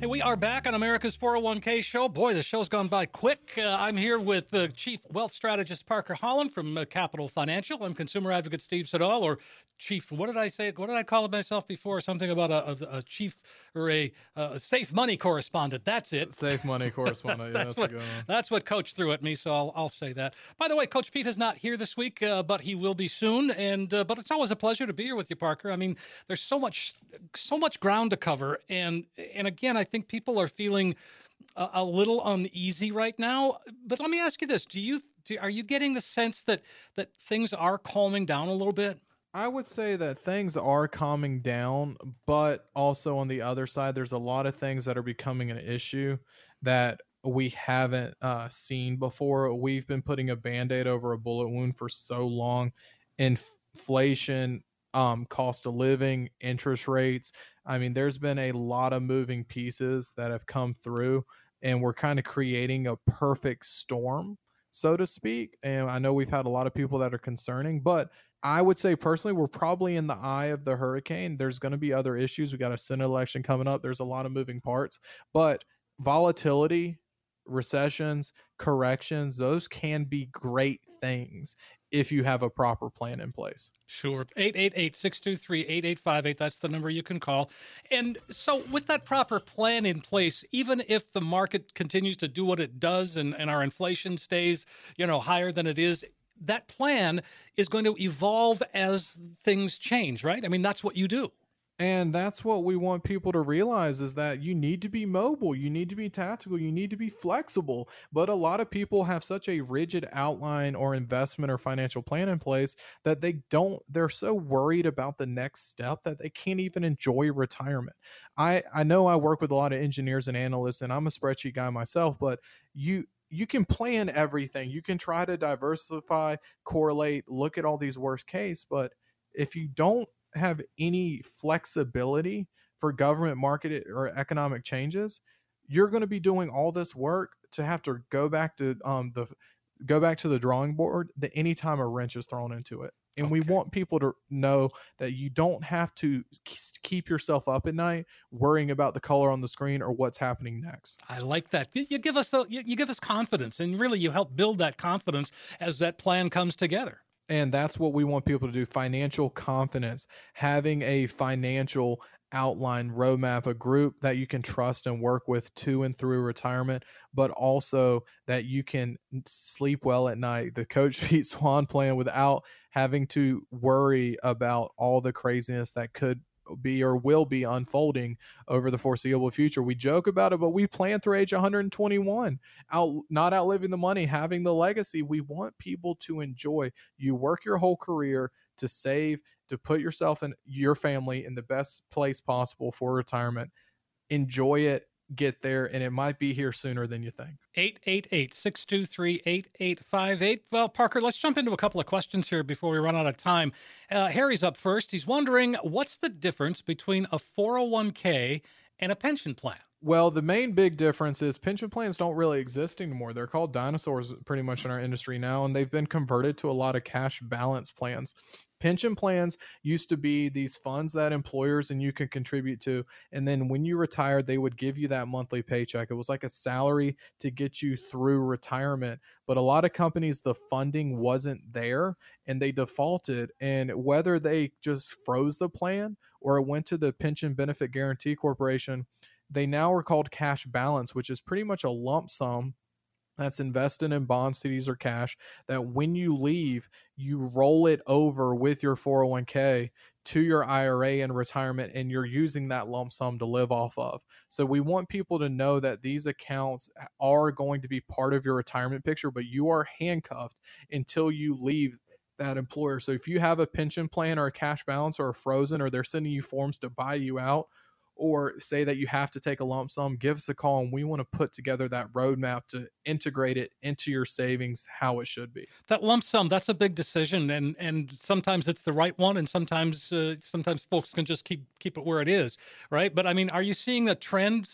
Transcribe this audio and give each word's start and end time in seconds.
Hey, 0.00 0.06
we 0.06 0.22
are 0.22 0.34
back 0.34 0.66
on 0.66 0.72
America's 0.72 1.14
401k 1.14 1.84
show. 1.84 2.08
Boy, 2.08 2.32
the 2.32 2.42
show's 2.42 2.70
gone 2.70 2.88
by 2.88 3.04
quick. 3.04 3.52
Uh, 3.58 3.76
I'm 3.78 3.98
here 3.98 4.18
with 4.18 4.48
the 4.48 4.68
Chief 4.68 5.00
Wealth 5.12 5.30
Strategist 5.30 5.84
Parker 5.84 6.14
Holland 6.14 6.54
from 6.54 6.78
uh, 6.78 6.86
Capital 6.86 7.28
Financial. 7.28 7.84
I'm 7.84 7.92
Consumer 7.92 8.32
Advocate 8.32 8.62
Steve 8.62 8.88
Siddall, 8.88 9.22
or 9.22 9.38
Chief, 9.80 10.12
what 10.12 10.26
did 10.26 10.36
I 10.36 10.48
say? 10.48 10.72
What 10.76 10.88
did 10.88 10.96
I 10.96 11.02
call 11.02 11.24
it 11.24 11.32
myself 11.32 11.66
before? 11.66 12.02
Something 12.02 12.30
about 12.30 12.50
a, 12.50 12.94
a, 12.94 12.98
a 12.98 13.02
chief 13.02 13.38
or 13.74 13.90
a, 13.90 14.12
a, 14.36 14.58
safe 14.58 14.92
money 14.92 15.16
correspondent. 15.16 15.86
That's 15.86 16.12
it. 16.12 16.34
Safe 16.34 16.62
money 16.64 16.90
correspondent. 16.90 17.54
that's, 17.54 17.78
yeah, 17.78 17.86
that's, 17.86 17.92
what, 17.94 18.02
that's 18.26 18.50
what 18.50 18.64
Coach 18.66 18.92
threw 18.92 19.10
at 19.12 19.22
me, 19.22 19.34
so 19.34 19.54
I'll, 19.54 19.72
I'll 19.74 19.88
say 19.88 20.12
that. 20.12 20.34
By 20.58 20.68
the 20.68 20.76
way, 20.76 20.86
Coach 20.86 21.10
Pete 21.10 21.26
is 21.26 21.38
not 21.38 21.56
here 21.56 21.78
this 21.78 21.96
week, 21.96 22.22
uh, 22.22 22.42
but 22.42 22.60
he 22.60 22.74
will 22.74 22.94
be 22.94 23.08
soon. 23.08 23.50
And 23.50 23.92
uh, 23.94 24.04
but 24.04 24.18
it's 24.18 24.30
always 24.30 24.50
a 24.50 24.56
pleasure 24.56 24.86
to 24.86 24.92
be 24.92 25.04
here 25.04 25.16
with 25.16 25.30
you, 25.30 25.36
Parker. 25.36 25.70
I 25.70 25.76
mean, 25.76 25.96
there's 26.26 26.42
so 26.42 26.58
much 26.58 26.94
so 27.34 27.56
much 27.56 27.80
ground 27.80 28.10
to 28.10 28.18
cover, 28.18 28.58
and 28.68 29.06
and 29.34 29.46
again, 29.46 29.78
I 29.78 29.84
think 29.90 30.08
people 30.08 30.40
are 30.40 30.48
feeling 30.48 30.94
a, 31.56 31.68
a 31.74 31.84
little 31.84 32.26
uneasy 32.26 32.92
right 32.92 33.18
now. 33.18 33.58
But 33.86 34.00
let 34.00 34.10
me 34.10 34.20
ask 34.20 34.40
you 34.40 34.46
this: 34.46 34.64
Do 34.64 34.80
you 34.80 35.00
do, 35.24 35.36
are 35.40 35.50
you 35.50 35.62
getting 35.62 35.94
the 35.94 36.00
sense 36.00 36.42
that 36.44 36.62
that 36.96 37.10
things 37.20 37.52
are 37.52 37.78
calming 37.78 38.26
down 38.26 38.48
a 38.48 38.52
little 38.52 38.72
bit? 38.72 38.98
I 39.32 39.46
would 39.46 39.68
say 39.68 39.94
that 39.94 40.18
things 40.18 40.56
are 40.56 40.88
calming 40.88 41.40
down, 41.40 41.96
but 42.26 42.66
also 42.74 43.16
on 43.18 43.28
the 43.28 43.42
other 43.42 43.66
side, 43.66 43.94
there's 43.94 44.12
a 44.12 44.18
lot 44.18 44.46
of 44.46 44.56
things 44.56 44.84
that 44.86 44.98
are 44.98 45.04
becoming 45.04 45.52
an 45.52 45.58
issue 45.58 46.18
that 46.62 47.00
we 47.22 47.50
haven't 47.50 48.14
uh, 48.20 48.48
seen 48.48 48.96
before. 48.96 49.54
We've 49.54 49.86
been 49.86 50.02
putting 50.02 50.30
a 50.30 50.36
band 50.36 50.72
aid 50.72 50.88
over 50.88 51.12
a 51.12 51.18
bullet 51.18 51.48
wound 51.48 51.76
for 51.76 51.88
so 51.88 52.26
long. 52.26 52.72
Inflation, 53.18 54.64
um, 54.94 55.26
cost 55.26 55.66
of 55.66 55.74
living, 55.74 56.30
interest 56.40 56.88
rates. 56.88 57.32
I 57.64 57.78
mean, 57.78 57.94
there's 57.94 58.18
been 58.18 58.38
a 58.38 58.52
lot 58.52 58.92
of 58.92 59.02
moving 59.02 59.44
pieces 59.44 60.12
that 60.16 60.30
have 60.30 60.46
come 60.46 60.74
through, 60.74 61.24
and 61.62 61.80
we're 61.80 61.94
kind 61.94 62.18
of 62.18 62.24
creating 62.24 62.86
a 62.86 62.96
perfect 63.06 63.66
storm, 63.66 64.38
so 64.70 64.96
to 64.96 65.06
speak. 65.06 65.56
And 65.62 65.88
I 65.88 65.98
know 65.98 66.12
we've 66.12 66.30
had 66.30 66.46
a 66.46 66.50
lot 66.50 66.66
of 66.66 66.74
people 66.74 66.98
that 66.98 67.14
are 67.14 67.18
concerning, 67.18 67.80
but 67.80 68.10
I 68.42 68.62
would 68.62 68.78
say 68.78 68.96
personally, 68.96 69.34
we're 69.34 69.48
probably 69.48 69.96
in 69.96 70.06
the 70.06 70.16
eye 70.16 70.46
of 70.46 70.64
the 70.64 70.76
hurricane. 70.76 71.36
There's 71.36 71.58
going 71.58 71.72
to 71.72 71.78
be 71.78 71.92
other 71.92 72.16
issues. 72.16 72.52
We 72.52 72.58
got 72.58 72.72
a 72.72 72.78
Senate 72.78 73.04
election 73.04 73.42
coming 73.42 73.68
up. 73.68 73.82
There's 73.82 74.00
a 74.00 74.04
lot 74.04 74.24
of 74.24 74.32
moving 74.32 74.60
parts, 74.60 74.98
but 75.34 75.64
volatility, 75.98 76.98
recessions, 77.44 78.32
corrections, 78.58 79.36
those 79.36 79.68
can 79.68 80.04
be 80.04 80.26
great 80.26 80.80
things 81.00 81.56
if 81.90 82.12
you 82.12 82.24
have 82.24 82.42
a 82.42 82.50
proper 82.50 82.90
plan 82.90 83.20
in 83.20 83.32
place. 83.32 83.70
Sure. 83.86 84.26
888-623-8858 84.36 86.38
that's 86.38 86.58
the 86.58 86.68
number 86.68 86.90
you 86.90 87.02
can 87.02 87.20
call. 87.20 87.50
And 87.90 88.18
so 88.28 88.62
with 88.70 88.86
that 88.86 89.04
proper 89.04 89.40
plan 89.40 89.86
in 89.86 90.00
place, 90.00 90.44
even 90.52 90.82
if 90.88 91.12
the 91.12 91.20
market 91.20 91.74
continues 91.74 92.16
to 92.18 92.28
do 92.28 92.44
what 92.44 92.60
it 92.60 92.78
does 92.78 93.16
and, 93.16 93.34
and 93.34 93.50
our 93.50 93.62
inflation 93.62 94.18
stays, 94.18 94.66
you 94.96 95.06
know, 95.06 95.20
higher 95.20 95.52
than 95.52 95.66
it 95.66 95.78
is, 95.78 96.04
that 96.42 96.68
plan 96.68 97.22
is 97.56 97.68
going 97.68 97.84
to 97.84 97.94
evolve 98.00 98.62
as 98.72 99.16
things 99.42 99.78
change, 99.78 100.24
right? 100.24 100.44
I 100.44 100.48
mean, 100.48 100.62
that's 100.62 100.82
what 100.82 100.96
you 100.96 101.06
do. 101.06 101.30
And 101.80 102.14
that's 102.14 102.44
what 102.44 102.62
we 102.64 102.76
want 102.76 103.04
people 103.04 103.32
to 103.32 103.40
realize 103.40 104.02
is 104.02 104.12
that 104.14 104.42
you 104.42 104.54
need 104.54 104.82
to 104.82 104.90
be 104.90 105.06
mobile, 105.06 105.54
you 105.54 105.70
need 105.70 105.88
to 105.88 105.96
be 105.96 106.10
tactical, 106.10 106.60
you 106.60 106.70
need 106.70 106.90
to 106.90 106.96
be 106.96 107.08
flexible. 107.08 107.88
But 108.12 108.28
a 108.28 108.34
lot 108.34 108.60
of 108.60 108.70
people 108.70 109.04
have 109.04 109.24
such 109.24 109.48
a 109.48 109.62
rigid 109.62 110.06
outline 110.12 110.74
or 110.74 110.94
investment 110.94 111.50
or 111.50 111.56
financial 111.56 112.02
plan 112.02 112.28
in 112.28 112.38
place 112.38 112.76
that 113.04 113.22
they 113.22 113.40
don't, 113.48 113.82
they're 113.88 114.10
so 114.10 114.34
worried 114.34 114.84
about 114.84 115.16
the 115.16 115.24
next 115.26 115.70
step 115.70 116.02
that 116.04 116.18
they 116.18 116.28
can't 116.28 116.60
even 116.60 116.84
enjoy 116.84 117.32
retirement. 117.32 117.96
I, 118.36 118.62
I 118.74 118.84
know 118.84 119.06
I 119.06 119.16
work 119.16 119.40
with 119.40 119.50
a 119.50 119.54
lot 119.54 119.72
of 119.72 119.80
engineers 119.80 120.28
and 120.28 120.36
analysts, 120.36 120.82
and 120.82 120.92
I'm 120.92 121.06
a 121.06 121.10
spreadsheet 121.10 121.54
guy 121.54 121.70
myself, 121.70 122.18
but 122.20 122.40
you, 122.74 123.06
you 123.30 123.46
can 123.46 123.64
plan 123.64 124.10
everything. 124.10 124.68
You 124.68 124.82
can 124.82 124.98
try 124.98 125.24
to 125.24 125.38
diversify, 125.38 126.36
correlate, 126.62 127.24
look 127.26 127.56
at 127.56 127.64
all 127.64 127.78
these 127.78 127.96
worst 127.96 128.26
case, 128.26 128.66
but 128.68 128.92
if 129.32 129.56
you 129.56 129.68
don't 129.68 130.08
have 130.34 130.60
any 130.78 131.22
flexibility 131.22 132.48
for 132.76 132.92
government 132.92 133.36
market 133.36 133.84
or 133.88 134.08
economic 134.08 134.64
changes, 134.64 135.20
you're 135.66 135.88
going 135.88 136.00
to 136.00 136.06
be 136.06 136.20
doing 136.20 136.48
all 136.48 136.72
this 136.72 136.94
work 136.94 137.32
to 137.52 137.64
have 137.64 137.82
to 137.82 138.00
go 138.10 138.28
back 138.28 138.56
to 138.56 138.76
um, 138.84 139.12
the 139.14 139.26
go 139.86 140.00
back 140.00 140.18
to 140.18 140.28
the 140.28 140.38
drawing 140.38 140.74
board 140.74 141.10
that 141.16 141.30
anytime 141.34 141.80
a 141.80 141.86
wrench 141.86 142.16
is 142.16 142.26
thrown 142.26 142.52
into 142.52 142.82
it. 142.82 142.92
And 143.16 143.26
okay. 143.26 143.32
we 143.32 143.40
want 143.40 143.72
people 143.72 143.98
to 144.00 144.14
know 144.30 144.70
that 144.98 145.14
you 145.14 145.30
don't 145.30 145.64
have 145.64 145.94
to 145.96 146.22
keep 146.82 147.08
yourself 147.08 147.48
up 147.48 147.66
at 147.66 147.74
night 147.74 148.06
worrying 148.30 148.70
about 148.70 148.94
the 148.94 149.00
color 149.00 149.30
on 149.30 149.40
the 149.40 149.48
screen 149.48 149.82
or 149.82 149.90
what's 149.90 150.18
happening 150.18 150.60
next. 150.60 151.00
I 151.08 151.18
like 151.18 151.50
that. 151.50 151.70
You 151.72 151.98
give 151.98 152.16
us 152.16 152.32
a, 152.32 152.46
you 152.48 152.76
give 152.76 152.88
us 152.88 153.00
confidence, 153.00 153.58
and 153.58 153.78
really 153.78 153.98
you 153.98 154.10
help 154.10 154.36
build 154.36 154.58
that 154.58 154.76
confidence 154.76 155.32
as 155.58 155.78
that 155.78 155.98
plan 155.98 156.30
comes 156.30 156.56
together. 156.56 157.00
And 157.30 157.52
that's 157.52 157.78
what 157.78 157.92
we 157.92 158.02
want 158.02 158.24
people 158.24 158.48
to 158.48 158.52
do 158.52 158.66
financial 158.66 159.30
confidence, 159.30 160.06
having 160.34 160.82
a 160.82 161.06
financial 161.06 162.02
outline 162.32 162.90
roadmap, 162.90 163.46
a 163.46 163.54
group 163.54 164.00
that 164.00 164.16
you 164.16 164.26
can 164.26 164.42
trust 164.42 164.86
and 164.86 165.00
work 165.00 165.28
with 165.28 165.54
to 165.54 165.84
and 165.84 165.96
through 165.96 166.20
retirement, 166.20 166.84
but 167.14 167.30
also 167.30 168.04
that 168.26 168.44
you 168.44 168.64
can 168.64 168.96
sleep 169.26 169.84
well 169.84 170.08
at 170.08 170.18
night. 170.18 170.56
The 170.56 170.66
Coach 170.66 171.02
Pete 171.08 171.26
Swan 171.26 171.66
plan 171.66 171.94
without 171.94 172.44
having 172.70 173.06
to 173.08 173.46
worry 173.52 174.16
about 174.24 174.72
all 174.76 175.00
the 175.00 175.12
craziness 175.12 175.72
that 175.72 175.92
could 175.92 176.20
be 176.60 176.82
or 176.82 176.96
will 176.96 177.24
be 177.24 177.44
unfolding 177.44 178.16
over 178.48 178.70
the 178.70 178.78
foreseeable 178.78 179.30
future. 179.30 179.62
We 179.62 179.74
joke 179.74 180.06
about 180.06 180.32
it, 180.32 180.40
but 180.40 180.50
we 180.50 180.66
plan 180.66 181.00
through 181.00 181.18
age 181.18 181.32
121, 181.32 182.38
out 182.72 183.02
not 183.08 183.32
outliving 183.32 183.70
the 183.70 183.76
money, 183.76 184.06
having 184.06 184.42
the 184.42 184.54
legacy. 184.54 185.02
We 185.02 185.20
want 185.20 185.56
people 185.58 185.94
to 185.96 186.20
enjoy. 186.20 186.70
You 186.96 187.14
work 187.14 187.44
your 187.44 187.58
whole 187.58 187.76
career 187.76 188.32
to 188.58 188.68
save, 188.68 189.20
to 189.48 189.58
put 189.58 189.80
yourself 189.80 190.22
and 190.22 190.34
your 190.44 190.74
family 190.74 191.24
in 191.24 191.34
the 191.34 191.42
best 191.42 191.82
place 191.90 192.20
possible 192.20 192.72
for 192.72 192.94
retirement. 192.94 193.50
Enjoy 194.08 194.60
it 194.60 194.86
get 195.14 195.42
there, 195.42 195.66
and 195.66 195.82
it 195.82 195.90
might 195.90 196.18
be 196.18 196.32
here 196.32 196.52
sooner 196.52 196.86
than 196.86 197.02
you 197.02 197.10
think. 197.10 197.38
888 197.54 198.34
623 198.34 199.22
8858. 199.26 200.44
Well, 200.50 200.68
Parker, 200.68 201.00
let's 201.00 201.18
jump 201.18 201.38
into 201.38 201.52
a 201.52 201.56
couple 201.56 201.80
of 201.80 201.86
questions 201.86 202.28
here 202.28 202.42
before 202.42 202.70
we 202.70 202.78
run 202.78 202.96
out 202.96 203.06
of 203.06 203.16
time. 203.16 203.52
Uh, 203.90 204.08
Harry's 204.08 204.42
up 204.42 204.56
first. 204.56 204.92
He's 204.92 205.06
wondering 205.06 205.54
what's 205.62 205.96
the 205.96 206.08
difference 206.08 206.62
between 206.62 207.06
a 207.12 207.18
401k 207.18 208.42
and 208.78 208.90
a 208.90 208.96
pension 208.96 209.34
plan? 209.34 209.58
Well, 209.82 210.10
the 210.10 210.20
main 210.20 210.52
big 210.52 210.76
difference 210.76 211.22
is 211.22 211.38
pension 211.38 211.70
plans 211.70 211.96
don't 211.96 212.14
really 212.14 212.38
exist 212.38 212.82
anymore. 212.82 213.14
They're 213.14 213.26
called 213.26 213.52
dinosaurs 213.52 214.12
pretty 214.26 214.42
much 214.42 214.66
in 214.66 214.70
our 214.70 214.78
industry 214.78 215.18
now, 215.18 215.44
and 215.44 215.56
they've 215.56 215.70
been 215.70 215.86
converted 215.86 216.36
to 216.38 216.50
a 216.50 216.52
lot 216.52 216.76
of 216.76 216.84
cash 216.84 217.20
balance 217.20 217.72
plans. 217.72 218.14
Pension 218.60 218.94
plans 218.94 219.38
used 219.62 219.88
to 219.88 219.96
be 219.96 220.28
these 220.28 220.56
funds 220.56 220.92
that 220.92 221.12
employers 221.12 221.70
and 221.70 221.82
you 221.82 221.92
could 221.92 222.10
contribute 222.10 222.60
to. 222.60 222.84
And 223.10 223.26
then 223.26 223.48
when 223.48 223.64
you 223.64 223.76
retired, 223.76 224.26
they 224.26 224.38
would 224.38 224.56
give 224.56 224.78
you 224.78 224.88
that 224.88 225.08
monthly 225.08 225.42
paycheck. 225.42 225.90
It 225.90 225.94
was 225.94 226.08
like 226.08 226.24
a 226.24 226.28
salary 226.28 226.96
to 227.20 227.30
get 227.30 227.62
you 227.62 227.76
through 227.76 228.20
retirement. 228.20 229.00
But 229.26 229.38
a 229.38 229.42
lot 229.42 229.64
of 229.64 229.72
companies, 229.72 230.20
the 230.20 230.34
funding 230.34 230.98
wasn't 230.98 231.52
there 231.52 231.96
and 232.26 232.40
they 232.40 232.52
defaulted. 232.52 233.32
And 233.40 233.72
whether 233.82 234.18
they 234.18 234.52
just 234.60 234.96
froze 235.04 235.38
the 235.38 235.48
plan 235.48 235.96
or 236.20 236.36
it 236.36 236.46
went 236.46 236.66
to 236.66 236.78
the 236.78 236.92
Pension 236.92 237.34
Benefit 237.34 237.72
guarantee 237.72 238.14
Corporation, 238.14 238.86
they 239.30 239.46
now 239.46 239.72
are 239.72 239.82
called 239.82 240.10
cash 240.10 240.44
balance, 240.44 240.94
which 240.94 241.08
is 241.08 241.20
pretty 241.20 241.44
much 241.44 241.64
a 241.64 241.70
lump 241.70 242.10
sum 242.10 242.54
that's 243.20 243.40
invested 243.40 243.92
in 243.92 244.04
bond 244.04 244.34
CDs, 244.34 244.68
or 244.68 244.76
cash 244.76 245.16
that 245.48 245.66
when 245.66 245.94
you 245.94 246.16
leave, 246.16 246.68
you 246.96 247.18
roll 247.34 247.66
it 247.66 247.80
over 247.86 248.34
with 248.34 248.62
your 248.62 248.76
401k 248.76 249.70
to 250.06 250.20
your 250.20 250.44
IRA 250.44 251.00
and 251.00 251.14
retirement 251.14 251.72
and 251.74 251.90
you're 251.90 252.06
using 252.06 252.48
that 252.48 252.68
lump 252.68 252.92
sum 252.92 253.18
to 253.18 253.26
live 253.26 253.52
off 253.52 253.76
of. 253.76 254.02
So 254.28 254.44
we 254.44 254.60
want 254.60 254.88
people 254.88 255.18
to 255.18 255.28
know 255.28 255.60
that 255.60 255.82
these 255.82 256.06
accounts 256.06 256.70
uh, 256.80 256.86
are 257.00 257.30
going 257.30 257.60
to 257.62 257.68
be 257.68 257.80
part 257.80 258.14
of 258.14 258.24
your 258.24 258.34
retirement 258.34 258.84
picture, 258.84 259.10
but 259.10 259.26
you 259.26 259.48
are 259.50 259.68
handcuffed 259.78 260.38
until 260.72 261.10
you 261.10 261.36
leave 261.38 261.76
that 262.18 262.36
employer. 262.38 262.80
So 262.80 262.92
if 262.92 263.08
you 263.08 263.20
have 263.20 263.40
a 263.40 263.46
pension 263.46 263.88
plan 263.88 264.18
or 264.18 264.26
a 264.26 264.32
cash 264.32 264.64
balance 264.64 264.98
or 264.98 265.08
a 265.08 265.14
frozen 265.14 265.60
or 265.60 265.70
they're 265.70 265.84
sending 265.84 266.12
you 266.12 266.22
forms 266.22 266.58
to 266.60 266.70
buy 266.70 266.94
you 266.94 267.18
out 267.18 267.48
or 268.00 268.40
say 268.40 268.64
that 268.64 268.78
you 268.78 268.86
have 268.86 269.10
to 269.10 269.20
take 269.20 269.40
a 269.40 269.44
lump 269.44 269.70
sum, 269.70 269.94
give 269.94 270.16
us 270.16 270.28
a 270.30 270.34
call 270.34 270.60
and 270.60 270.72
we 270.72 270.84
want 270.84 271.00
to 271.00 271.18
put 271.18 271.32
together 271.32 271.68
that 271.68 271.92
roadmap 271.92 272.46
to 272.48 272.66
integrate 272.86 273.36
it 273.36 273.52
into 273.60 273.90
your 273.90 274.06
savings 274.06 274.66
how 274.80 275.00
it 275.00 275.06
should 275.06 275.34
be. 275.34 275.46
That 275.68 275.84
lump 275.84 276.02
sum, 276.02 276.28
that's 276.28 276.48
a 276.48 276.54
big 276.54 276.74
decision 276.74 277.30
and 277.30 277.54
and 277.58 277.92
sometimes 278.00 278.48
it's 278.48 278.62
the 278.62 278.72
right 278.72 278.98
one 278.98 279.18
and 279.18 279.28
sometimes 279.28 279.92
uh, 279.92 280.14
sometimes 280.20 280.62
folks 280.62 280.94
can 280.94 281.04
just 281.04 281.24
keep 281.26 281.44
keep 281.58 281.76
it 281.76 281.84
where 281.84 282.00
it 282.00 282.08
is, 282.08 282.38
right? 282.70 282.94
But 282.94 283.06
I 283.06 283.12
mean, 283.12 283.28
are 283.30 283.42
you 283.42 283.52
seeing 283.52 283.88
a 283.88 283.94
trend 283.94 284.48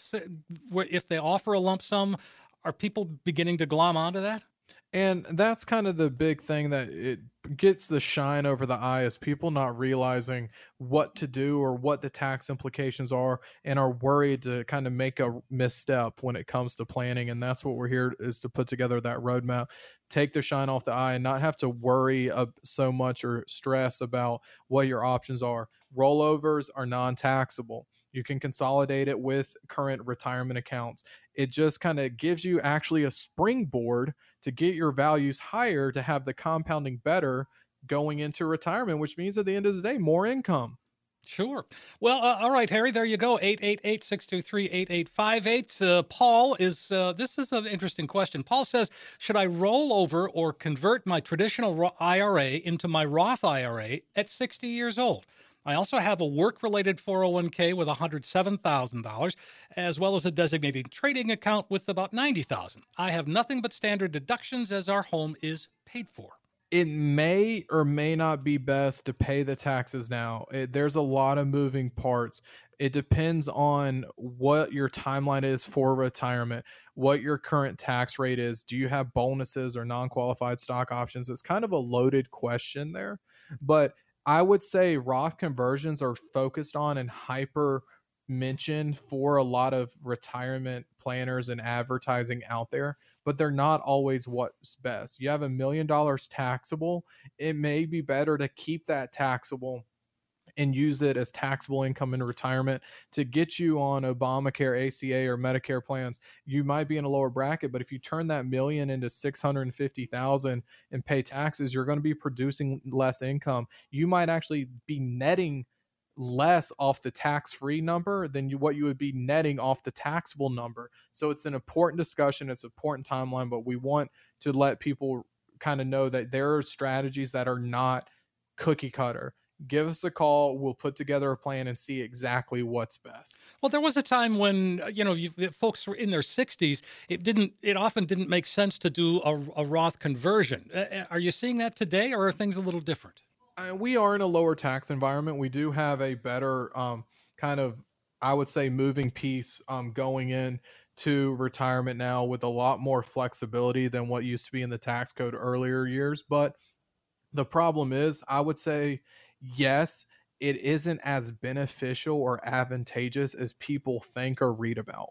where 0.68 0.86
if 0.90 1.06
they 1.06 1.18
offer 1.18 1.52
a 1.52 1.60
lump 1.60 1.82
sum, 1.82 2.16
are 2.64 2.72
people 2.72 3.04
beginning 3.04 3.58
to 3.58 3.66
glom 3.66 3.96
onto 3.96 4.20
that? 4.20 4.42
And 4.92 5.26
that's 5.32 5.64
kind 5.64 5.86
of 5.86 5.96
the 5.96 6.10
big 6.10 6.40
thing 6.40 6.70
that 6.70 6.88
it 6.88 7.20
gets 7.56 7.86
the 7.86 8.00
shine 8.00 8.46
over 8.46 8.64
the 8.64 8.74
eye 8.74 9.02
is 9.02 9.18
people 9.18 9.50
not 9.50 9.78
realizing 9.78 10.48
what 10.78 11.14
to 11.16 11.26
do 11.26 11.58
or 11.58 11.74
what 11.74 12.00
the 12.00 12.08
tax 12.08 12.48
implications 12.48 13.12
are 13.12 13.40
and 13.64 13.78
are 13.78 13.90
worried 13.90 14.42
to 14.42 14.64
kind 14.64 14.86
of 14.86 14.92
make 14.92 15.20
a 15.20 15.40
misstep 15.50 16.22
when 16.22 16.34
it 16.34 16.46
comes 16.46 16.74
to 16.76 16.86
planning. 16.86 17.28
And 17.28 17.42
that's 17.42 17.64
what 17.64 17.76
we're 17.76 17.88
here 17.88 18.14
is 18.20 18.40
to 18.40 18.48
put 18.48 18.68
together 18.68 19.00
that 19.00 19.18
roadmap. 19.18 19.66
Take 20.08 20.32
the 20.32 20.40
shine 20.40 20.68
off 20.68 20.84
the 20.84 20.92
eye 20.92 21.14
and 21.14 21.22
not 21.22 21.40
have 21.40 21.56
to 21.58 21.68
worry 21.68 22.30
so 22.64 22.90
much 22.92 23.24
or 23.24 23.44
stress 23.48 24.00
about 24.00 24.40
what 24.68 24.86
your 24.86 25.04
options 25.04 25.42
are 25.42 25.68
rollovers 25.96 26.68
are 26.74 26.86
non-taxable 26.86 27.86
you 28.12 28.22
can 28.22 28.40
consolidate 28.40 29.08
it 29.08 29.18
with 29.18 29.56
current 29.68 30.02
retirement 30.04 30.58
accounts 30.58 31.02
it 31.34 31.50
just 31.50 31.80
kind 31.80 32.00
of 32.00 32.16
gives 32.16 32.44
you 32.44 32.60
actually 32.60 33.04
a 33.04 33.10
springboard 33.10 34.14
to 34.42 34.50
get 34.50 34.74
your 34.74 34.90
values 34.90 35.38
higher 35.38 35.92
to 35.92 36.02
have 36.02 36.24
the 36.24 36.34
compounding 36.34 36.98
better 36.98 37.46
going 37.86 38.18
into 38.18 38.46
retirement, 38.46 38.98
which 38.98 39.16
means 39.16 39.38
at 39.38 39.46
the 39.46 39.54
end 39.54 39.66
of 39.66 39.76
the 39.76 39.82
day, 39.82 39.98
more 39.98 40.26
income. 40.26 40.78
Sure. 41.26 41.66
Well, 41.98 42.22
uh, 42.22 42.36
all 42.40 42.52
right, 42.52 42.70
Harry, 42.70 42.92
there 42.92 43.04
you 43.04 43.16
go. 43.16 43.36
888 43.42 44.04
623 44.04 44.64
8858. 44.66 45.82
Uh, 45.82 46.02
Paul 46.04 46.56
is, 46.60 46.92
uh, 46.92 47.12
this 47.14 47.36
is 47.36 47.50
an 47.50 47.66
interesting 47.66 48.06
question. 48.06 48.44
Paul 48.44 48.64
says, 48.64 48.90
Should 49.18 49.34
I 49.34 49.46
roll 49.46 49.92
over 49.92 50.28
or 50.28 50.52
convert 50.52 51.04
my 51.04 51.18
traditional 51.18 51.92
IRA 51.98 52.50
into 52.50 52.86
my 52.86 53.04
Roth 53.04 53.42
IRA 53.42 53.98
at 54.14 54.30
60 54.30 54.68
years 54.68 55.00
old? 55.00 55.26
I 55.66 55.74
also 55.74 55.98
have 55.98 56.20
a 56.20 56.26
work 56.26 56.62
related 56.62 56.98
401k 56.98 57.74
with 57.74 57.88
$107,000, 57.88 59.36
as 59.76 59.98
well 59.98 60.14
as 60.14 60.24
a 60.24 60.30
designated 60.30 60.92
trading 60.92 61.32
account 61.32 61.66
with 61.68 61.88
about 61.88 62.12
90,000. 62.12 62.84
I 62.96 63.10
have 63.10 63.26
nothing 63.26 63.60
but 63.60 63.72
standard 63.72 64.12
deductions 64.12 64.70
as 64.70 64.88
our 64.88 65.02
home 65.02 65.34
is 65.42 65.66
paid 65.84 66.08
for. 66.08 66.34
It 66.70 66.86
may 66.86 67.64
or 67.68 67.84
may 67.84 68.14
not 68.14 68.44
be 68.44 68.58
best 68.58 69.06
to 69.06 69.14
pay 69.14 69.42
the 69.42 69.56
taxes 69.56 70.08
now. 70.08 70.46
It, 70.52 70.72
there's 70.72 70.94
a 70.94 71.00
lot 71.00 71.36
of 71.36 71.48
moving 71.48 71.90
parts. 71.90 72.40
It 72.78 72.92
depends 72.92 73.48
on 73.48 74.04
what 74.16 74.72
your 74.72 74.88
timeline 74.88 75.44
is 75.44 75.64
for 75.64 75.94
retirement, 75.94 76.64
what 76.94 77.22
your 77.22 77.38
current 77.38 77.78
tax 77.78 78.18
rate 78.18 78.38
is. 78.38 78.62
Do 78.62 78.76
you 78.76 78.88
have 78.88 79.14
bonuses 79.14 79.76
or 79.76 79.84
non 79.84 80.08
qualified 80.08 80.60
stock 80.60 80.92
options? 80.92 81.30
It's 81.30 81.42
kind 81.42 81.64
of 81.64 81.72
a 81.72 81.76
loaded 81.78 82.30
question 82.30 82.92
there. 82.92 83.18
But 83.60 83.94
I 84.26 84.42
would 84.42 84.62
say 84.62 84.96
Roth 84.96 85.38
conversions 85.38 86.02
are 86.02 86.14
focused 86.16 86.76
on 86.76 86.98
and 86.98 87.08
hyper 87.10 87.82
mentioned 88.28 88.98
for 88.98 89.36
a 89.36 89.44
lot 89.44 89.72
of 89.72 89.92
retirement 90.02 90.86
planners 90.98 91.48
and 91.48 91.60
advertising 91.60 92.42
out 92.46 92.70
there, 92.72 92.98
but 93.24 93.38
they're 93.38 93.52
not 93.52 93.80
always 93.82 94.26
what's 94.26 94.74
best. 94.76 95.20
You 95.20 95.28
have 95.28 95.42
a 95.42 95.48
million 95.48 95.86
dollars 95.86 96.26
taxable, 96.26 97.04
it 97.38 97.54
may 97.54 97.84
be 97.84 98.00
better 98.00 98.36
to 98.36 98.48
keep 98.48 98.86
that 98.86 99.12
taxable 99.12 99.86
and 100.56 100.74
use 100.74 101.02
it 101.02 101.16
as 101.16 101.30
taxable 101.30 101.82
income 101.82 102.14
in 102.14 102.22
retirement 102.22 102.82
to 103.12 103.24
get 103.24 103.58
you 103.58 103.80
on 103.80 104.02
Obamacare, 104.02 104.86
ACA, 104.86 105.28
or 105.28 105.36
Medicare 105.36 105.84
plans. 105.84 106.20
You 106.44 106.64
might 106.64 106.88
be 106.88 106.96
in 106.96 107.04
a 107.04 107.08
lower 107.08 107.30
bracket, 107.30 107.72
but 107.72 107.82
if 107.82 107.92
you 107.92 107.98
turn 107.98 108.26
that 108.28 108.46
million 108.46 108.90
into 108.90 109.10
650,000 109.10 110.62
and 110.92 111.04
pay 111.04 111.22
taxes, 111.22 111.74
you're 111.74 111.84
going 111.84 111.98
to 111.98 112.02
be 112.02 112.14
producing 112.14 112.80
less 112.86 113.22
income. 113.22 113.66
You 113.90 114.06
might 114.06 114.28
actually 114.28 114.68
be 114.86 114.98
netting 114.98 115.66
less 116.16 116.72
off 116.78 117.02
the 117.02 117.10
tax-free 117.10 117.80
number 117.82 118.26
than 118.28 118.48
you, 118.48 118.56
what 118.56 118.74
you 118.74 118.84
would 118.84 118.96
be 118.96 119.12
netting 119.12 119.60
off 119.60 119.82
the 119.82 119.90
taxable 119.90 120.48
number. 120.48 120.90
So 121.12 121.30
it's 121.30 121.44
an 121.44 121.54
important 121.54 121.98
discussion, 121.98 122.48
it's 122.48 122.64
an 122.64 122.68
important 122.68 123.06
timeline, 123.06 123.50
but 123.50 123.66
we 123.66 123.76
want 123.76 124.10
to 124.40 124.52
let 124.52 124.80
people 124.80 125.26
kind 125.60 125.80
of 125.80 125.86
know 125.86 126.08
that 126.08 126.30
there 126.30 126.56
are 126.56 126.62
strategies 126.62 127.32
that 127.32 127.48
are 127.48 127.58
not 127.58 128.08
cookie 128.56 128.90
cutter 128.90 129.34
give 129.66 129.88
us 129.88 130.04
a 130.04 130.10
call 130.10 130.58
we'll 130.58 130.74
put 130.74 130.96
together 130.96 131.30
a 131.30 131.36
plan 131.36 131.66
and 131.66 131.78
see 131.78 132.00
exactly 132.00 132.62
what's 132.62 132.96
best. 132.96 133.38
Well 133.62 133.70
there 133.70 133.80
was 133.80 133.96
a 133.96 134.02
time 134.02 134.38
when 134.38 134.80
uh, 134.82 134.86
you 134.88 135.04
know 135.04 135.14
you, 135.14 135.30
folks 135.50 135.86
were 135.86 135.94
in 135.94 136.10
their 136.10 136.20
60s 136.20 136.82
it 137.08 137.22
didn't 137.22 137.54
it 137.62 137.76
often 137.76 138.04
didn't 138.04 138.28
make 138.28 138.46
sense 138.46 138.78
to 138.80 138.90
do 138.90 139.20
a, 139.22 139.40
a 139.56 139.64
roth 139.64 139.98
conversion. 139.98 140.70
Uh, 140.74 140.78
uh, 140.78 141.04
are 141.10 141.18
you 141.18 141.30
seeing 141.30 141.58
that 141.58 141.76
today 141.76 142.12
or 142.12 142.26
are 142.26 142.32
things 142.32 142.56
a 142.56 142.60
little 142.60 142.80
different? 142.80 143.20
Uh, 143.56 143.74
we 143.74 143.96
are 143.96 144.14
in 144.14 144.20
a 144.20 144.26
lower 144.26 144.54
tax 144.54 144.90
environment. 144.90 145.38
We 145.38 145.48
do 145.48 145.72
have 145.72 146.02
a 146.02 146.14
better 146.14 146.76
um, 146.78 147.04
kind 147.38 147.60
of 147.60 147.76
i 148.22 148.32
would 148.32 148.48
say 148.48 148.68
moving 148.68 149.10
piece 149.10 149.60
um, 149.68 149.92
going 149.92 150.30
in 150.30 150.58
to 150.96 151.34
retirement 151.34 151.98
now 151.98 152.24
with 152.24 152.42
a 152.42 152.48
lot 152.48 152.80
more 152.80 153.02
flexibility 153.02 153.86
than 153.86 154.08
what 154.08 154.24
used 154.24 154.46
to 154.46 154.52
be 154.52 154.62
in 154.62 154.70
the 154.70 154.78
tax 154.78 155.12
code 155.12 155.34
earlier 155.34 155.84
years. 155.84 156.22
But 156.26 156.56
the 157.32 157.44
problem 157.44 157.92
is 157.92 158.22
i 158.28 158.40
would 158.40 158.58
say 158.58 159.00
yes, 159.40 160.06
it 160.40 160.56
isn't 160.58 161.00
as 161.02 161.32
beneficial 161.32 162.16
or 162.20 162.46
advantageous 162.46 163.34
as 163.34 163.52
people 163.54 164.00
think 164.00 164.42
or 164.42 164.52
read 164.52 164.78
about. 164.78 165.10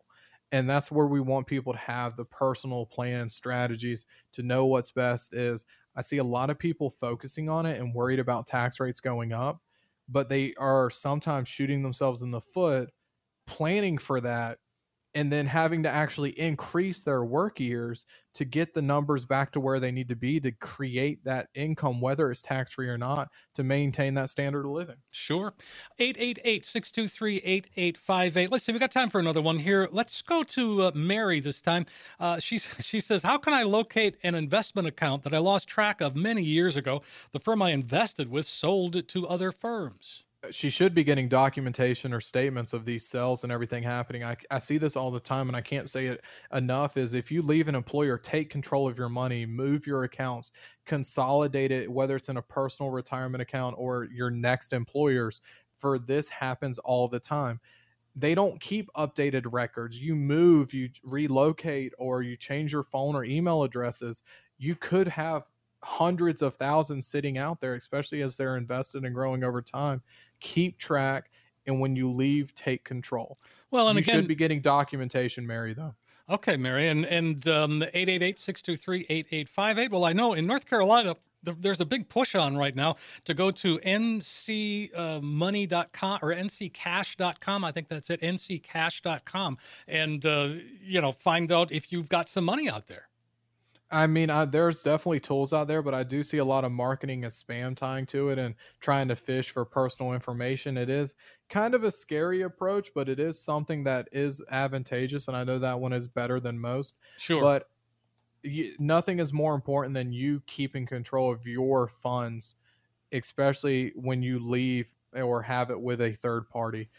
And 0.52 0.70
that's 0.70 0.92
where 0.92 1.08
we 1.08 1.20
want 1.20 1.48
people 1.48 1.74
to 1.74 1.80
have 1.80 2.16
the 2.16 2.26
personal 2.26 2.86
plan 2.86 3.30
strategies 3.30 4.06
to 4.34 4.44
know 4.44 4.66
what's 4.68 4.92
best 4.92 5.34
is 5.34 5.66
I 5.96 6.02
see 6.02 6.18
a 6.18 6.24
lot 6.24 6.50
of 6.50 6.60
people 6.60 6.90
focusing 6.90 7.50
on 7.50 7.66
it 7.66 7.80
and 7.80 7.94
worried 7.94 8.20
about 8.20 8.48
tax 8.48 8.80
rates 8.80 9.00
going 9.00 9.34
up, 9.34 9.62
but 10.08 10.30
they 10.30 10.54
are 10.56 10.90
sometimes 10.90 11.48
shooting 11.48 11.82
themselves 11.82 12.22
in 12.22 12.32
the 12.32 12.42
foot 12.42 12.92
planning 13.48 13.98
for 13.98 14.22
that 14.22 14.60
and 15.16 15.32
then 15.32 15.48
having 15.48 15.84
to 15.84 15.90
actually 15.90 16.38
increase 16.38 17.02
their 17.02 17.24
work 17.24 17.60
years 17.60 18.06
to 18.34 18.44
get 18.44 18.74
the 18.74 18.82
numbers 18.82 19.24
back 19.24 19.54
to 19.54 19.62
where 19.62 19.80
they 19.80 19.94
need 19.94 20.10
to 20.10 20.16
be 20.16 20.42
to 20.42 20.52
create 20.52 21.24
that 21.24 21.48
income, 21.56 22.02
whether 22.02 22.30
it's 22.30 22.42
tax 22.42 22.74
free 22.74 22.90
or 22.90 22.98
not, 22.98 23.30
to 23.54 23.64
maintain 23.64 24.14
that 24.16 24.30
standard 24.30 24.66
of 24.66 24.72
living. 24.72 24.98
Sure. 25.10 25.54
888 26.00 26.66
623 26.66 27.38
8858. 27.38 28.52
Let's 28.52 28.66
see, 28.66 28.74
we 28.74 28.80
got 28.80 28.92
time 28.92 29.10
for 29.10 29.20
another 29.20 29.42
one 29.42 29.58
here. 29.58 29.88
Let's 29.90 30.22
go 30.22 30.44
to 30.44 30.84
uh, 30.84 30.92
Mary 30.94 31.40
this 31.40 31.62
time. 31.62 31.86
Uh, 32.20 32.40
she, 32.40 32.58
she 32.82 33.00
says, 33.00 33.24
How 33.24 33.38
can 33.38 33.54
I 33.54 33.64
locate 33.64 34.18
an 34.22 34.36
investment 34.36 34.86
account 34.86 35.24
that 35.24 35.34
I 35.34 35.38
lost 35.38 35.70
track 35.70 36.02
of 36.02 36.18
many 36.18 36.44
years 36.44 36.76
ago? 36.76 37.04
The 37.32 37.40
firm 37.40 37.62
I 37.62 37.72
invested 37.72 38.30
with 38.30 38.46
sold 38.46 38.98
it 38.98 39.08
to 39.10 39.26
other 39.26 39.54
firms 39.54 40.25
she 40.52 40.70
should 40.70 40.94
be 40.94 41.04
getting 41.04 41.28
documentation 41.28 42.14
or 42.14 42.20
statements 42.20 42.74
of 42.74 42.86
these 42.86 43.08
sales 43.08 43.44
and 43.44 43.52
everything 43.52 43.84
happening. 43.84 44.24
I, 44.24 44.36
I 44.50 44.60
see 44.60 44.78
this 44.78 44.96
all 44.96 45.12
the 45.12 45.20
time 45.20 45.48
and 45.48 45.56
I 45.56 45.62
can't 45.62 45.90
say 45.90 46.08
it 46.08 46.22
enough 46.54 46.98
is 46.98 47.14
if 47.14 47.32
you 47.32 47.42
leave 47.42 47.68
an 47.68 47.76
employer, 47.76 48.18
take 48.18 48.50
control 48.50 48.88
of 48.88 48.98
your 48.98 49.10
money, 49.10 49.46
move 49.46 49.88
your 49.88 50.04
accounts, 50.04 50.52
consolidate 50.86 51.72
it, 51.72 51.92
whether 51.92 52.16
it's 52.16 52.30
in 52.30 52.38
a 52.38 52.42
personal 52.42 52.92
retirement 52.92 53.42
account 53.42 53.76
or 53.78 54.06
your 54.06 54.30
next 54.30 54.74
employer's, 54.74 55.42
for 55.76 56.00
this 56.00 56.30
happens 56.30 56.78
all 56.80 57.08
the 57.08 57.20
time. 57.20 57.60
They 58.16 58.34
don't 58.34 58.62
keep 58.62 58.90
updated 58.98 59.46
records. 59.52 60.00
You 60.00 60.16
move, 60.16 60.74
you 60.74 60.90
relocate, 61.04 61.94
or 61.98 62.22
you 62.22 62.38
change 62.38 62.72
your 62.72 62.84
phone 62.84 63.16
or 63.16 63.26
email 63.26 63.64
addresses. 63.64 64.22
You 64.58 64.76
could 64.76 65.08
have 65.10 65.44
hundreds 65.86 66.42
of 66.42 66.56
thousands 66.56 67.08
sitting 67.08 67.38
out 67.38 67.62
there, 67.62 67.76
especially 67.76 68.22
as 68.22 68.38
they're 68.38 68.58
invested 68.58 69.04
and 69.06 69.14
growing 69.14 69.44
over 69.44 69.62
time 69.62 70.02
keep 70.40 70.78
track, 70.78 71.32
and 71.66 71.80
when 71.80 71.96
you 71.96 72.12
leave, 72.12 72.54
take 72.54 72.84
control. 72.84 73.40
Well, 73.72 73.88
and 73.90 73.98
you 73.98 74.02
again, 74.02 74.16
should 74.16 74.28
be 74.28 74.36
getting 74.36 74.62
documentation, 74.62 75.48
Mary, 75.48 75.74
though. 75.74 75.96
Okay, 76.30 76.56
Mary, 76.58 76.88
and 76.90 77.06
and 77.06 77.48
um, 77.48 77.82
888-623-8858. 77.94 79.90
Well, 79.92 80.06
I 80.06 80.14
know 80.14 80.34
in 80.34 80.48
North 80.48 80.66
Carolina 80.66 81.16
there's 81.44 81.82
a 81.82 81.86
big 81.86 82.10
push 82.10 82.34
on 82.34 82.58
right 82.58 82.76
now 82.76 82.96
to 83.26 83.36
go 83.36 83.52
to 83.52 83.78
ncmoney.com 83.80 84.90
or 86.24 86.34
nccash.com. 86.34 87.64
I 87.64 87.72
think 87.72 87.88
that's 87.88 88.10
it, 88.10 88.22
nccash.com, 88.22 89.58
and 89.88 90.26
uh, 90.26 90.50
you 90.82 91.00
know 91.02 91.12
find 91.12 91.52
out 91.52 91.72
if 91.72 91.92
you've 91.92 92.10
got 92.10 92.28
some 92.30 92.46
money 92.46 92.68
out 92.70 92.88
there. 92.88 93.08
I 93.92 94.08
mean, 94.08 94.30
I, 94.32 94.46
there's 94.46 94.82
definitely 94.82 95.20
tools 95.20 95.54
out 95.54 95.68
there, 95.68 95.84
but 95.84 95.94
I 95.94 96.04
do 96.04 96.24
see 96.24 96.38
a 96.40 96.46
lot 96.46 96.66
of 96.66 96.72
marketing 96.72 97.24
and 97.24 97.32
spam 97.32 97.76
tying 97.76 98.08
to 98.08 98.30
it 98.30 98.40
and 98.40 98.56
trying 98.80 99.08
to 99.10 99.16
fish 99.16 99.52
for 99.52 99.64
personal 99.64 100.14
information. 100.14 100.76
It 100.78 100.90
is 100.90 101.16
kind 101.50 101.76
of 101.76 101.84
a 101.84 101.92
scary 101.92 102.42
approach, 102.42 102.90
but 102.96 103.08
it 103.08 103.20
is 103.20 103.40
something 103.40 103.84
that 103.84 104.10
is 104.12 104.44
advantageous, 104.50 105.28
and 105.28 105.38
I 105.38 105.44
know 105.44 105.60
that 105.60 105.80
one 105.80 105.94
is 105.94 106.08
better 106.08 106.40
than 106.40 106.60
most. 106.60 106.98
Sure, 107.18 107.44
but 107.44 107.70
you, 108.44 108.76
nothing 108.80 109.20
is 109.20 109.34
more 109.34 109.56
important 109.56 109.94
than 109.94 110.14
you 110.14 110.42
keeping 110.48 110.86
control 110.86 111.32
of 111.32 111.46
your 111.48 111.88
funds, 111.88 112.56
especially 113.12 113.92
when 113.96 114.22
you 114.24 114.40
leave 114.40 114.94
or 115.14 115.42
have 115.44 115.72
it 115.72 115.80
with 115.82 116.02
a 116.02 116.14
third 116.14 116.50
party 116.50 116.90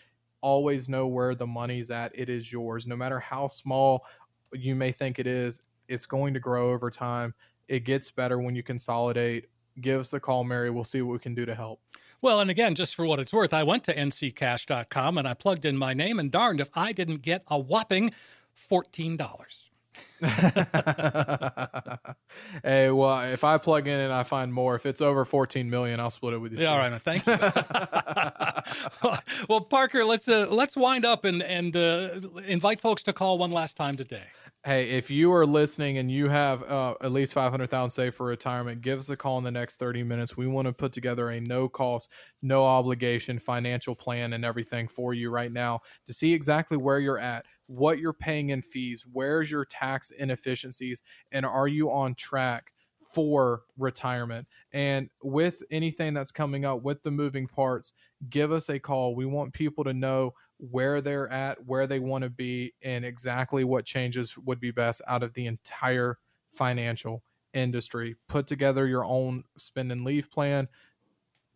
always 0.42 0.88
know 0.88 1.06
where 1.08 1.34
the 1.34 1.46
money's 1.46 1.90
at. 1.90 2.12
It 2.16 2.28
is 2.28 2.52
yours. 2.52 2.86
No 2.86 2.96
matter 2.96 3.18
how 3.18 3.48
small 3.48 4.06
you 4.52 4.74
may 4.76 4.92
think 4.92 5.18
it 5.18 5.26
is, 5.26 5.62
it's 5.88 6.06
going 6.06 6.34
to 6.34 6.40
grow 6.40 6.72
over 6.72 6.90
time. 6.90 7.34
It 7.68 7.84
gets 7.84 8.10
better 8.10 8.38
when 8.38 8.54
you 8.54 8.62
consolidate. 8.62 9.46
Give 9.80 10.00
us 10.00 10.12
a 10.12 10.20
call, 10.20 10.44
Mary. 10.44 10.70
We'll 10.70 10.84
see 10.84 11.02
what 11.02 11.12
we 11.12 11.18
can 11.18 11.34
do 11.34 11.44
to 11.46 11.54
help. 11.54 11.80
Well, 12.22 12.40
and 12.40 12.50
again, 12.50 12.74
just 12.74 12.94
for 12.94 13.04
what 13.04 13.20
it's 13.20 13.32
worth, 13.32 13.52
I 13.52 13.62
went 13.62 13.84
to 13.84 13.94
nccash.com 13.94 15.18
and 15.18 15.28
I 15.28 15.34
plugged 15.34 15.64
in 15.64 15.76
my 15.76 15.92
name, 15.92 16.18
and 16.18 16.30
darned 16.30 16.60
if 16.60 16.70
I 16.74 16.92
didn't 16.92 17.22
get 17.22 17.42
a 17.48 17.58
whopping 17.58 18.10
$14. 18.70 19.18
hey, 22.62 22.90
well, 22.90 23.20
if 23.20 23.44
I 23.44 23.58
plug 23.58 23.86
in 23.86 24.00
and 24.00 24.12
I 24.12 24.22
find 24.22 24.52
more, 24.52 24.74
if 24.74 24.86
it's 24.86 25.02
over 25.02 25.26
14 25.26 25.68
million, 25.68 26.00
I'll 26.00 26.10
split 26.10 26.34
it 26.34 26.38
with 26.38 26.52
you. 26.52 26.58
Yeah, 26.58 26.72
all 26.72 26.78
right, 26.78 26.90
man. 26.90 27.00
Thank 27.00 27.26
you. 27.26 27.36
well, 29.48 29.60
Parker, 29.60 30.04
let's 30.04 30.26
uh, 30.26 30.46
let's 30.48 30.74
wind 30.76 31.04
up 31.04 31.24
and 31.26 31.42
and 31.42 31.76
uh, 31.76 32.20
invite 32.46 32.80
folks 32.80 33.02
to 33.04 33.12
call 33.12 33.36
one 33.38 33.50
last 33.50 33.76
time 33.76 33.96
today. 33.96 34.24
Hey, 34.66 34.90
if 34.90 35.12
you 35.12 35.32
are 35.32 35.46
listening 35.46 35.98
and 35.98 36.10
you 36.10 36.28
have 36.28 36.64
uh, 36.64 36.94
at 37.00 37.12
least 37.12 37.34
500,000 37.34 37.88
saved 37.88 38.16
for 38.16 38.26
retirement, 38.26 38.82
give 38.82 38.98
us 38.98 39.08
a 39.08 39.16
call 39.16 39.38
in 39.38 39.44
the 39.44 39.50
next 39.52 39.76
30 39.76 40.02
minutes. 40.02 40.36
We 40.36 40.48
want 40.48 40.66
to 40.66 40.74
put 40.74 40.90
together 40.90 41.30
a 41.30 41.40
no 41.40 41.68
cost, 41.68 42.10
no 42.42 42.66
obligation 42.66 43.38
financial 43.38 43.94
plan 43.94 44.32
and 44.32 44.44
everything 44.44 44.88
for 44.88 45.14
you 45.14 45.30
right 45.30 45.52
now 45.52 45.82
to 46.06 46.12
see 46.12 46.34
exactly 46.34 46.76
where 46.76 46.98
you're 46.98 47.16
at 47.16 47.46
what 47.66 48.00
you're 48.00 48.12
paying 48.12 48.50
in 48.50 48.60
fees, 48.62 49.04
where's 49.12 49.50
your 49.50 49.64
tax 49.64 50.10
inefficiencies, 50.10 51.02
and 51.32 51.46
are 51.46 51.68
you 51.68 51.90
on 51.90 52.14
track 52.14 52.72
for 53.12 53.62
retirement? 53.76 54.46
And 54.72 55.10
with 55.22 55.62
anything 55.70 56.14
that's 56.14 56.32
coming 56.32 56.64
up 56.64 56.82
with 56.82 57.02
the 57.02 57.10
moving 57.10 57.46
parts, 57.46 57.92
give 58.30 58.52
us 58.52 58.68
a 58.68 58.78
call. 58.78 59.14
We 59.14 59.26
want 59.26 59.52
people 59.52 59.84
to 59.84 59.92
know 59.92 60.34
where 60.58 61.00
they're 61.00 61.30
at, 61.30 61.64
where 61.64 61.86
they 61.86 61.98
want 61.98 62.24
to 62.24 62.30
be, 62.30 62.74
and 62.82 63.04
exactly 63.04 63.64
what 63.64 63.84
changes 63.84 64.36
would 64.38 64.60
be 64.60 64.70
best 64.70 65.02
out 65.06 65.22
of 65.22 65.34
the 65.34 65.46
entire 65.46 66.18
financial 66.54 67.22
industry. 67.52 68.16
Put 68.28 68.46
together 68.46 68.86
your 68.86 69.04
own 69.04 69.44
spend 69.58 69.92
and 69.92 70.04
leave 70.04 70.30
plan 70.30 70.68